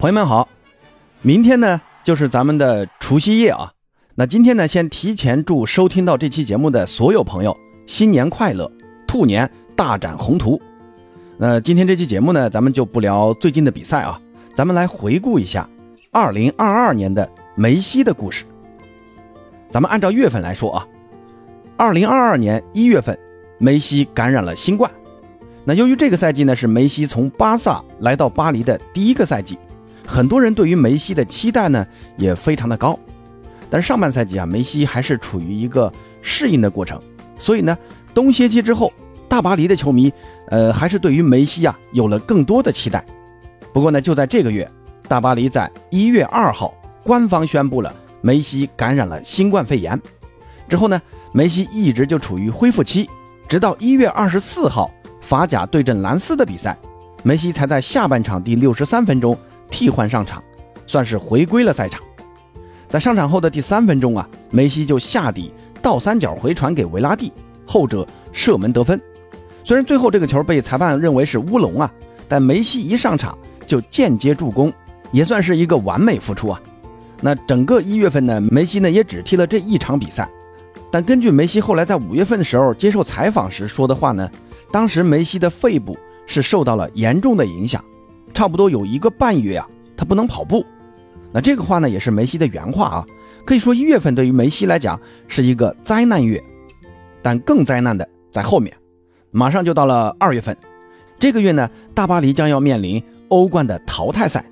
[0.00, 0.48] 朋友们好，
[1.20, 3.70] 明天呢就是咱们的除夕夜啊。
[4.14, 7.54] 那今天呢，先提前祝收听到这期节目的所有朋友
[7.86, 8.72] 新年快乐，
[9.06, 10.58] 兔年大展宏图。
[11.36, 14.18] 那今天这期节目呢，咱们就不聊最近的比赛啊，
[14.54, 15.68] 咱们来回顾一下
[16.12, 18.46] 2022年的梅西的故事。
[19.68, 20.88] 咱们按照月份来说啊
[21.76, 23.18] ，2022年一月份，
[23.58, 24.90] 梅西感染了新冠。
[25.62, 29.58] 那由于这个赛季呢是梅西从巴萨来到巴黎的第一个赛季。
[30.10, 32.98] 很多人对于梅西的期待呢也非常的高，
[33.70, 37.00] 但是上半赛季啊，梅西还是处于一个适应的过程，
[37.38, 37.78] 所以呢，
[38.12, 38.92] 冬歇期之后，
[39.28, 40.12] 大巴黎的球迷，
[40.48, 43.04] 呃，还是对于梅西啊有了更多的期待。
[43.72, 44.68] 不过呢，就在这个月，
[45.06, 49.98] 大巴黎在一月二号官方宣布了梅西感染了新冠肺炎，
[50.68, 53.08] 之后呢，梅西一直就处于恢复期，
[53.48, 54.90] 直到一月二十四号
[55.20, 56.76] 法甲对阵兰斯的比赛，
[57.22, 59.38] 梅西才在下半场第六十三分钟。
[59.70, 60.42] 替换上场，
[60.86, 62.02] 算是回归了赛场。
[62.88, 67.32] 在上场后的第三分钟啊，梅西就下底倒三角回传给维拉蒂，
[67.64, 69.00] 后者射门得分。
[69.62, 71.92] 虽然最后这个球被裁判认为是乌龙啊，
[72.26, 74.72] 但梅西一上场就间接助攻，
[75.12, 76.60] 也算是一个完美复出啊。
[77.20, 80.28] 那整个一月份呢，梅西呢也只踢了这一场比赛。
[80.90, 84.28] 但根据梅西后来在五月份的时候接受采访时说的话呢，
[84.72, 85.96] 当时梅西的肺部
[86.26, 87.84] 是受到了严重的影响。
[88.32, 90.64] 差不多有一个半月啊，他不能跑步。
[91.32, 93.06] 那这个话呢，也是梅西的原话啊。
[93.44, 96.42] 可以说一月份对于梅西来讲是一个灾难月，
[97.22, 98.76] 但更灾难的在后面，
[99.30, 100.56] 马上就到了二月份。
[101.18, 104.44] 这个月呢，大巴黎将要面临欧冠的淘汰赛，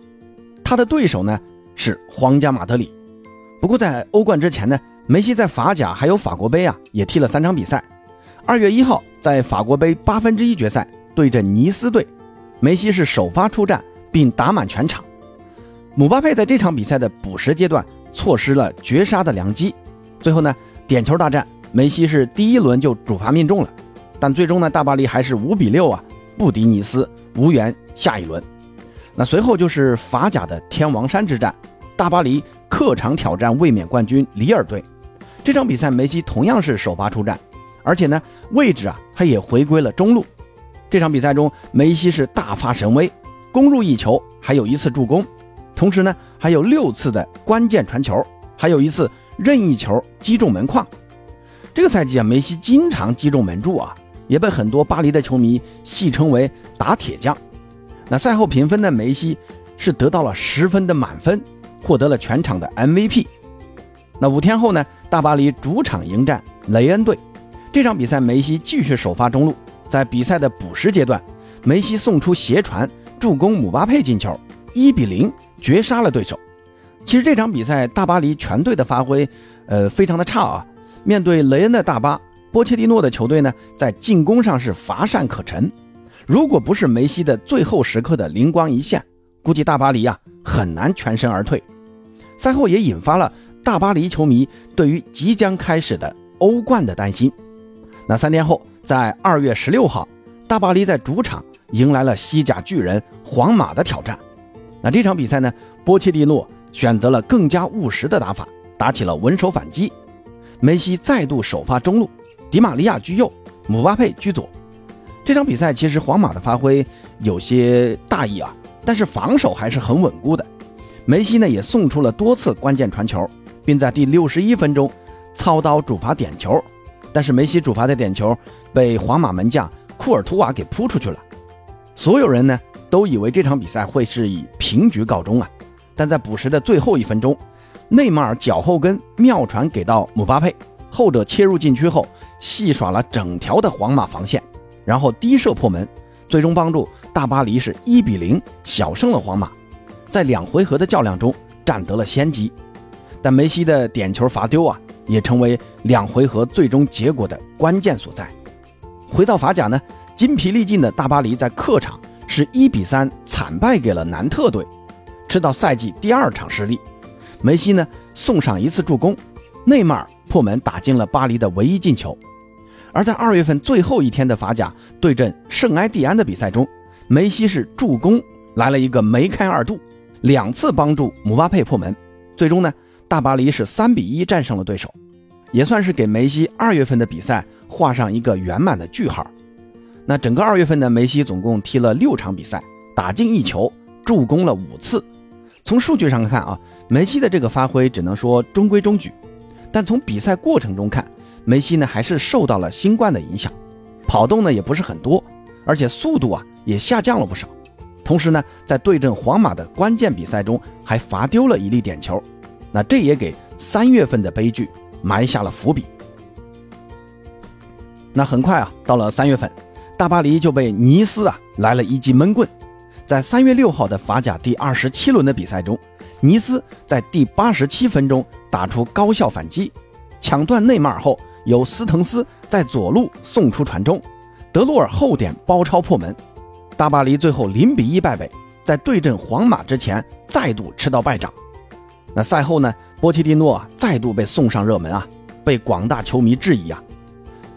[0.65, 1.39] 他的对手呢
[1.75, 2.93] 是皇家马德里。
[3.61, 7.83] 不过在欧冠之前呢，梅西在法甲还有法国杯啊也踢了三场比赛。
[8.47, 12.07] 二月一号在法国杯八分之一决赛对阵尼斯队。
[12.61, 15.05] 梅西是首发出战，并打满全场。
[15.95, 19.75] 姆巴佩在这场比赛的补时阶段错失了绝杀的良机，
[20.21, 20.55] 最后呢，
[20.87, 23.71] 点球大战，梅西是第一轮就主罚命中了，
[24.19, 26.03] 但最终呢，大巴黎还是五比六啊
[26.37, 28.43] 不敌尼斯，无缘下一轮。
[29.15, 31.55] 那随后就是法甲的天王山之战，
[31.97, 34.83] 大巴黎客场挑战卫冕冠军里尔队。
[35.43, 37.39] 这场比赛梅西同样是首发出战，
[37.83, 38.21] 而且呢，
[38.51, 40.25] 位置啊他也回归了中路。
[40.91, 43.11] 这场比赛中，梅西是大发神威，
[43.53, 45.25] 攻入一球，还有一次助攻，
[45.75, 48.25] 同时呢，还有六次的关键传球，
[48.57, 50.87] 还有一次任意球击中门框。
[51.75, 53.95] 这个赛季啊，梅西经常击中门柱啊，
[54.27, 57.37] 也被很多巴黎的球迷戏称为“打铁匠”。
[58.09, 59.37] 那赛后评分的梅西
[59.77, 61.41] 是得到了十分的满分，
[61.85, 63.27] 获得了全场的 MVP。
[64.19, 67.17] 那五天后呢，大巴黎主场迎战雷恩队，
[67.71, 69.55] 这场比赛梅西继续首发中路。
[69.89, 71.21] 在比赛的补时阶段，
[71.65, 72.89] 梅西送出斜传
[73.19, 74.39] 助攻姆巴佩进球，
[74.75, 76.39] 一比零绝杀了对手。
[77.05, 79.29] 其实这场比赛大巴黎全队的发挥，
[79.67, 80.67] 呃，非常的差啊。
[81.05, 82.21] 面对雷恩的大巴，
[82.53, 85.71] 波切蒂诺的球队呢，在进攻上是乏善可陈。
[86.27, 89.03] 如果不是梅西的最后时刻的灵光一现，
[89.43, 91.63] 估计大巴黎啊很难全身而退。
[92.39, 93.33] 赛后也引发了
[93.65, 94.47] 大巴黎球迷
[94.77, 97.33] 对于即将开始的欧冠的担心。
[98.07, 98.61] 那三天后。
[98.89, 100.09] 在二月十六号，
[100.47, 104.19] 大巴黎在主场迎来了西甲巨人皇马的挑战。
[104.81, 105.53] 那这场比赛呢，
[105.85, 108.49] 波切蒂诺选择了更加务实的打法，
[108.79, 109.93] 打起了稳守反击。
[110.59, 112.09] 梅西再度首发中路，
[112.51, 113.31] 迪玛利亚居右，
[113.67, 114.49] 姆巴佩居左。
[115.23, 116.83] 这场比赛其实皇马的发挥
[117.19, 118.57] 有些大意啊，
[118.87, 120.43] 但是防守还是很稳固的。
[121.05, 123.29] 梅西呢也送出了多次关键传球，
[123.67, 124.91] 并在第六十一分钟
[125.35, 126.59] 操刀主罚点球。
[127.13, 128.37] 但是梅西主罚的点球
[128.73, 131.19] 被皇马门将库尔图瓦给扑出去了，
[131.95, 132.59] 所有人呢
[132.89, 135.51] 都以为这场比赛会是以平局告终啊，
[135.95, 137.37] 但在补时的最后一分钟，
[137.89, 140.55] 内马尔脚后跟妙传给到姆巴佩，
[140.91, 142.07] 后者切入禁区后
[142.39, 144.43] 戏耍了整条的皇马防线，
[144.85, 145.87] 然后低射破门，
[146.29, 149.51] 最终帮助大巴黎是一比零小胜了皇马，
[150.09, 151.35] 在两回合的较量中
[151.65, 152.53] 占得了先机，
[153.21, 154.79] 但梅西的点球罚丢啊。
[155.09, 158.29] 也成为两回合最终结果的关键所在。
[159.11, 159.81] 回到法甲呢，
[160.15, 164.65] 筋疲力尽的大巴黎在客场是一比三惨败给了南特队，
[165.29, 166.79] 吃到赛季第二场失利。
[167.41, 169.17] 梅西呢送上一次助攻，
[169.65, 172.17] 内马尔破门打进了巴黎的唯一进球。
[172.93, 176.67] 而在二月份最后一天的法甲对阵圣埃蒂安的比赛中，
[177.07, 178.21] 梅西是助攻
[178.57, 179.79] 来了一个梅开二度，
[180.23, 181.95] 两次帮助姆巴佩破门，
[182.37, 182.73] 最终呢。
[183.09, 184.93] 大巴黎是三比一战胜了对手，
[185.51, 189.27] 也算是给梅西二月份的比赛画上一个圆满的句号。
[190.05, 192.63] 那整个二月份呢，梅西总共踢了六场比赛，
[192.95, 193.73] 打进一球，
[194.05, 195.03] 助攻了五次。
[195.65, 196.59] 从数据上看啊，
[196.89, 199.11] 梅西的这个发挥只能说中规中矩，
[199.73, 201.11] 但从比赛过程中看，
[201.47, 203.51] 梅西呢还是受到了新冠的影响，
[204.07, 205.23] 跑动呢也不是很多，
[205.65, 207.49] 而且速度啊也下降了不少。
[208.05, 212.23] 同时呢，在对阵皇马的关键比赛中还罚丢了一粒点球，
[212.73, 214.69] 那这也给三月份的悲剧
[215.03, 215.85] 埋下了伏笔。
[218.13, 219.51] 那很快啊，到了三月份，
[219.97, 222.49] 大巴黎就被尼斯啊来了一记闷棍。
[223.07, 225.79] 在三月六号的法甲第二十七轮的比赛中，
[226.21, 229.73] 尼斯在第八十七分钟打出高效反击，
[230.21, 234.01] 抢断内马尔后，由斯滕斯在左路送出传中，
[234.53, 236.15] 德洛尔后点包抄破门，
[236.77, 238.31] 大巴黎最后零比一败北，
[238.65, 241.33] 在对阵皇马之前再度吃到败仗。
[242.15, 245.07] 那赛后呢，波切蒂诺啊再度被送上热门啊，
[245.45, 246.83] 被广大球迷质疑啊。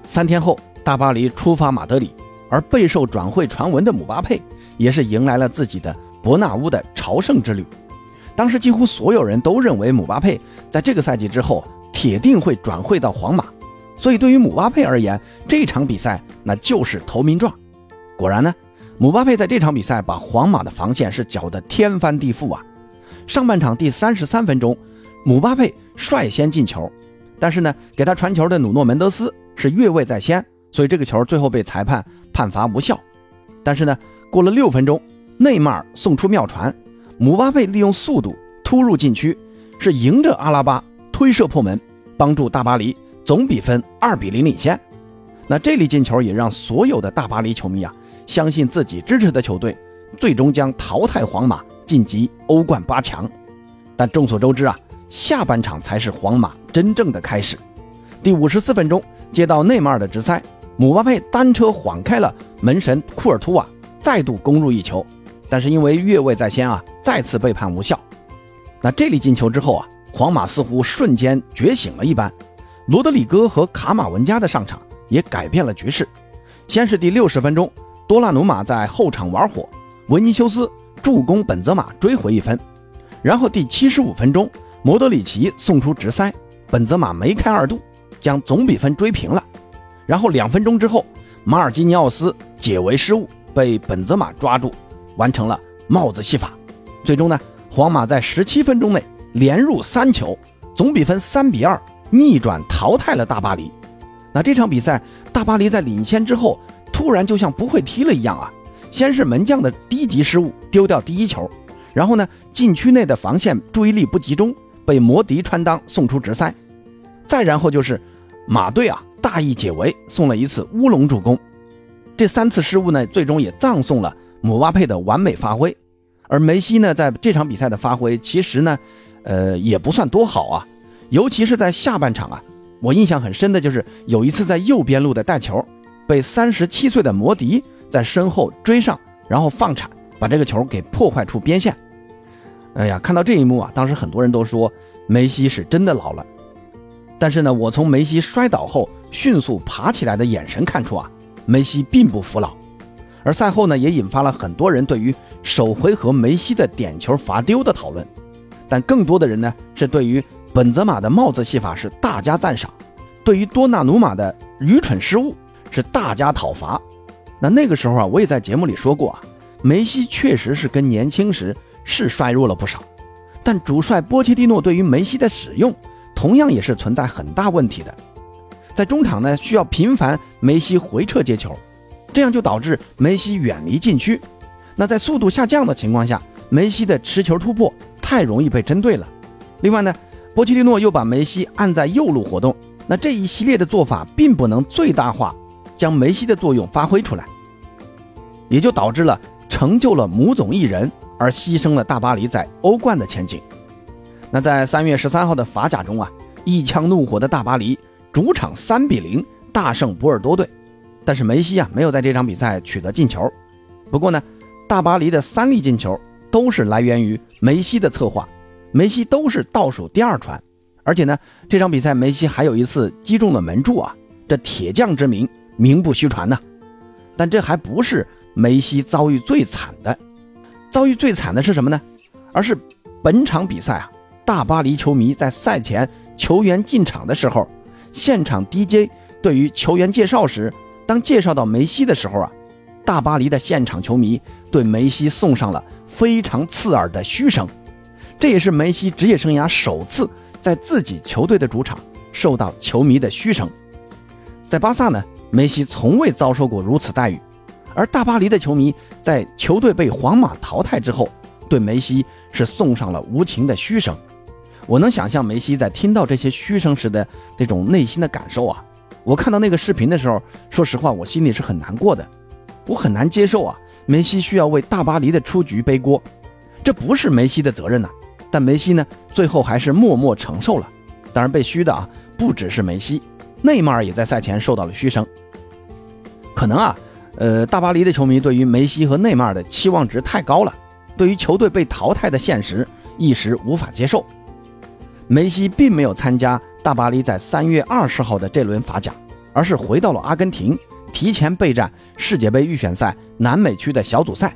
[0.06, 2.14] 三天后，大巴黎出发马德里，
[2.50, 4.42] 而备受转会传闻的姆巴佩。
[4.78, 7.64] 也是迎来了自己的伯纳乌的朝圣之旅。
[8.36, 11.64] 当时几乎所有人都认为姆巴佩在这个赛季之后
[11.94, 13.46] 铁定会转会到皇马，
[13.96, 17.54] 所以对于姆巴佩而言，这场比赛那就是投名状。
[18.18, 18.52] 果然呢，
[18.98, 22.64] 姆巴佩在这场比赛把皇马的防线是搅得天翻地覆啊！
[23.32, 24.78] 上半场第三十三分钟，
[25.24, 26.92] 姆巴佩率先进球，
[27.40, 33.00] 但是呢，给他传球的努诺门德斯是越位在先，所以这个球最后被裁判判罚无效。
[33.64, 33.98] 但是呢。
[34.30, 35.02] 过了六分钟，
[35.38, 36.74] 内马尔送出妙传，
[37.18, 38.34] 姆巴佩利用速度
[38.64, 39.38] 突入禁区，
[39.78, 40.82] 是迎着阿拉巴
[41.12, 41.78] 推射破门，
[42.16, 42.96] 帮助大巴黎
[43.26, 44.80] 总比分二比零领先。
[45.50, 47.94] 那这粒进球也让所有的大巴黎球迷啊，
[48.26, 49.78] 相信自己支持的球队
[50.18, 51.62] 最终将淘汰皇马
[51.92, 53.30] 晋级欧冠八强。
[53.98, 54.74] 但众所周知啊，
[55.10, 57.58] 下半场才是皇马真正的开始。
[58.24, 59.04] 第五十四分钟，
[59.34, 60.42] 接到内马尔的直塞，
[60.78, 63.68] 姆巴佩单车晃开了门神库尔图瓦。
[64.00, 65.06] 再度攻入一球，
[65.50, 68.00] 但是因为越位在先啊，再次被判无效。
[68.80, 72.32] 那这粒进球之后啊，皇马似乎瞬间觉醒了一般。
[72.88, 76.08] 罗德里戈和卡马文加的上场也改变了局势。
[76.70, 77.70] 先是第六十分钟，
[78.08, 79.68] 多纳鲁马在后场玩火，
[80.08, 80.72] 维尼修斯
[81.02, 82.60] 助攻本泽马追回一分。
[83.22, 84.50] 然后第七十五分钟，
[84.84, 86.34] 莫德里奇送出直塞，
[86.70, 87.80] 本泽马梅开二度，
[88.20, 89.44] 将总比分追平了。
[90.06, 91.06] 然后两分钟之后，
[91.44, 93.28] 马尔基尼奥斯解围失误。
[93.54, 94.72] 被本泽马抓住，
[95.18, 95.60] 完成了
[95.90, 96.54] 帽子戏法。
[97.04, 97.38] 最终呢，
[97.70, 99.04] 皇马在十七分钟内
[99.34, 100.40] 连入三球，
[100.74, 101.78] 总比分三比二
[102.10, 103.70] 逆转淘汰了大巴黎。
[104.32, 105.02] 那这场比赛，
[105.34, 106.58] 大巴黎在领先之后，
[106.94, 108.50] 突然就像不会踢了一样啊！
[108.92, 111.50] 先是门将的低级失误丢掉第一球，
[111.94, 114.54] 然后呢，禁区内的防线注意力不集中，
[114.86, 116.54] 被摩迪穿裆送出直塞，
[117.26, 118.00] 再然后就是
[118.48, 121.40] 马队啊大意解围，送了一次乌龙助攻。
[122.18, 125.76] 这三次失误呢，最终也葬送了姆巴佩的完美发挥。
[126.28, 128.78] 而梅西呢，在这场比赛的发挥其实呢，
[129.24, 130.68] 呃，也不算多好啊。
[131.10, 132.42] 尤其是在下半场啊，
[132.82, 135.66] 我印象很深的就是有一次在右边路的带球，
[136.08, 141.76] 被三十七岁的摩迪在身后追上，然后放铲，把这个球给破坏出边线。
[142.74, 144.72] 哎呀，看到这一幕啊，当时很多人都说
[145.06, 146.26] 梅西是真的老了。
[147.20, 151.12] 但是呢，我从梅西摔倒后迅速爬起来的眼神看出啊。
[151.46, 152.54] 梅西并不服老，
[153.24, 158.08] 而赛后呢，也引发了很多人对于首回合梅西的点球罚丢的讨论，
[158.70, 162.72] 但更多的人呢是对于本泽马的帽子戏法是大加赞赏，
[163.26, 165.36] 对于多纳鲁马的愚蠢失误
[165.72, 166.80] 是大加讨伐。
[167.42, 169.20] 那那个时候啊，我也在节目里说过啊，
[169.64, 172.84] 梅西确实是跟年轻时是衰弱了不少，
[173.42, 175.74] 但主帅波切蒂诺对于梅西的使用
[176.16, 177.94] 同样也是存在很大问题的。
[178.76, 181.58] 在中场呢，需要频繁梅西回撤接球，
[182.14, 184.22] 这样就导致梅西远离禁区。
[184.76, 189.08] 那在速度下降的情况下，梅西的持球突破太容易被针对了。
[189.62, 189.94] 另外呢，
[190.36, 192.56] 波切蒂诺又把梅西按在右路活动，
[192.88, 195.36] 那这一系列的做法并不能最大化
[195.82, 197.26] 将梅西的作用发挥出来，
[198.50, 199.20] 也就导致了
[199.50, 203.42] 成就了母总一人而牺牲了大巴黎在欧冠的前景。
[204.30, 206.08] 那在三月十三号的法甲中啊，
[206.46, 207.80] 一腔怒火的大巴黎。
[208.14, 210.48] 主场三比零大胜波尔多队，
[211.04, 213.28] 但是梅西啊没有在这场比赛取得进球。
[213.90, 214.22] 不过呢，
[214.70, 218.30] 大巴黎的三粒进球都是来源于梅西的策划，
[218.72, 220.40] 梅西都是倒数第二传。
[220.84, 221.18] 而且呢，
[221.50, 223.96] 这场比赛梅西还有一次击中了门柱啊，
[224.28, 225.28] 这铁匠之名
[225.62, 226.40] 名不虚传呐。
[227.16, 229.96] 但这还不是梅西遭遇最惨的，
[230.72, 231.80] 遭遇最惨的是什么呢？
[232.34, 232.58] 而是
[233.04, 233.92] 本场比赛啊，
[234.26, 235.88] 大巴黎球迷在赛前
[236.18, 237.48] 球员进场的时候。
[237.94, 238.90] 现场 DJ
[239.22, 240.52] 对于球员介绍时，
[240.88, 242.32] 当介绍到梅西的时候啊，
[242.86, 247.46] 大巴黎的现场球迷对梅西送上了非常刺耳的嘘声，
[248.18, 250.10] 这也是梅西职业生涯首次
[250.42, 251.78] 在自己球队的主场
[252.14, 253.48] 受到球迷的嘘声。
[254.48, 257.20] 在巴萨呢，梅西从未遭受过如此待遇，
[257.74, 261.10] 而大巴黎的球迷在球队被皇马淘汰之后，
[261.50, 263.96] 对梅西是送上了无情的嘘声。
[264.68, 267.06] 我能想象梅西在听到这些嘘声时的
[267.38, 268.64] 那种内心的感受啊！
[269.04, 272.06] 我看到那个视频的时候，说实话，我心里是很难过的，
[272.68, 276.02] 我很难接受啊，梅西需要为大巴黎的出局背锅，
[276.64, 277.90] 这不是梅西的责任呐。
[278.30, 280.70] 但梅西呢，最后还是默默承受了。
[281.12, 283.02] 当然，被嘘的啊，不只是梅西，
[283.42, 285.06] 内马尔也在赛前受到了嘘声。
[286.42, 286.76] 可能啊，
[287.18, 290.52] 呃，大巴黎的球迷对于梅西和内马尔的期望值太高了，
[290.98, 292.68] 对于球队被淘汰的现实
[292.98, 294.04] 一时无法接受。
[295.08, 298.92] 梅西并没有参加大巴黎在三月二十号的这轮法甲，
[299.34, 300.58] 而是回到了阿根廷，
[300.92, 304.34] 提前备战世界杯预选赛南美区的小组赛。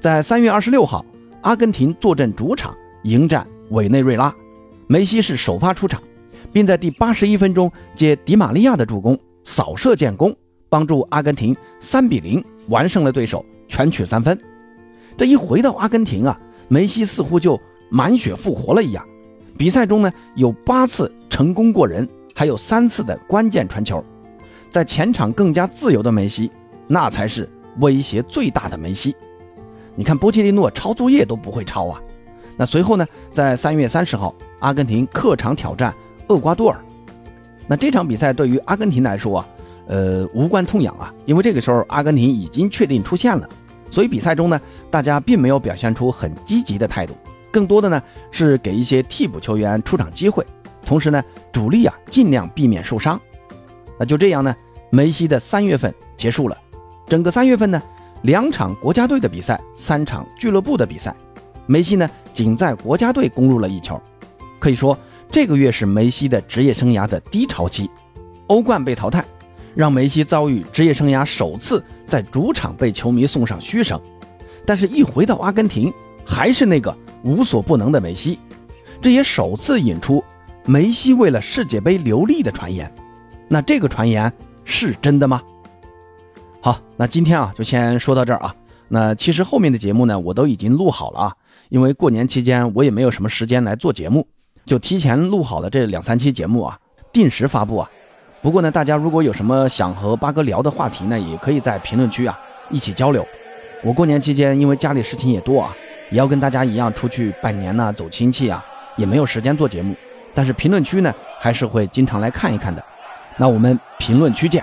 [0.00, 1.02] 在三月二十六号，
[1.40, 2.74] 阿根廷坐镇主场
[3.04, 4.34] 迎战委内瑞拉，
[4.86, 5.98] 梅西是首发出场，
[6.52, 10.36] 并在第八十一分钟接迪玛利亚的助攻扫射建功，
[10.72, 14.38] 帮助阿根廷三比零完胜了对手，全取三分。
[15.18, 17.60] 这一回到阿根廷啊，梅西似乎就
[17.90, 19.04] 满血复活了一样。
[19.58, 24.02] 比赛中呢，有八次成功过人，还有三次的关键传球，
[24.70, 26.50] 在前场更加自由的梅西，
[26.86, 27.46] 那才是
[27.80, 29.14] 威胁最大的梅西。
[29.94, 32.00] 你看波切蒂诺抄作业都不会抄啊。
[32.56, 35.92] 那随后呢，在三月三十号，阿根廷客场挑战
[36.28, 36.80] 厄瓜多尔。
[37.66, 39.46] 那这场比赛对于阿根廷来说啊，
[39.86, 43.48] 呃，无关痛痒啊，因为这个时候阿根廷已经确定出线了，
[43.90, 44.60] 所以比赛中呢，
[44.90, 47.14] 大家并没有表现出很积极的态度。
[47.50, 50.46] 更多的呢是给一些替补球员出场机会，
[50.86, 51.22] 同时呢
[51.52, 53.20] 主力啊尽量避免受伤。
[53.98, 54.54] 那就这样呢，
[54.90, 56.56] 梅西的三月份结束了。
[57.06, 57.82] 整个三月份呢，
[58.22, 61.14] 两场国家队的比赛，三场俱乐部的比赛，
[61.66, 64.00] 梅西呢仅在国家队攻入了一球。
[64.58, 64.96] 可以说
[65.28, 67.90] 这个月是梅西的职业生涯的低潮期。
[68.46, 69.24] 欧冠被淘汰，
[69.74, 74.00] 让梅西遭遇职业生涯首次在主场被球迷送上嘘声。
[74.66, 75.92] 但是，一回到阿根廷，
[76.24, 76.96] 还是那个。
[77.24, 78.36] 无所不能的梅西，
[79.00, 80.24] 这也首次引出
[80.64, 82.92] 梅西为了世界杯留力的传言。
[83.46, 84.32] 那这个传言
[84.64, 85.40] 是真的吗？
[86.60, 88.52] 好，那今天啊就先说到这儿啊。
[88.88, 91.36] 那其实后面的节目呢，我都已经录好了啊。
[91.68, 94.26] 因为过年期间我也没有什么时间来做节目，
[94.66, 96.76] 就提前录好了这两三期节目啊，
[97.12, 97.88] 定时发布啊。
[98.42, 102.38] 不过呢，大家如果有什么想和八哥聊的话题呢，也可以在评论区啊
[102.70, 103.24] 一起交流。
[103.82, 105.74] 我过年期间因为家里事情也多啊。
[106.10, 108.62] 也要跟大家一样出去拜年呐，走亲戚啊，
[108.96, 109.96] 也没有时间做节目，
[110.34, 112.84] 但是评论区呢还是会经常来看一看的。
[113.38, 114.62] 那我们评论区见。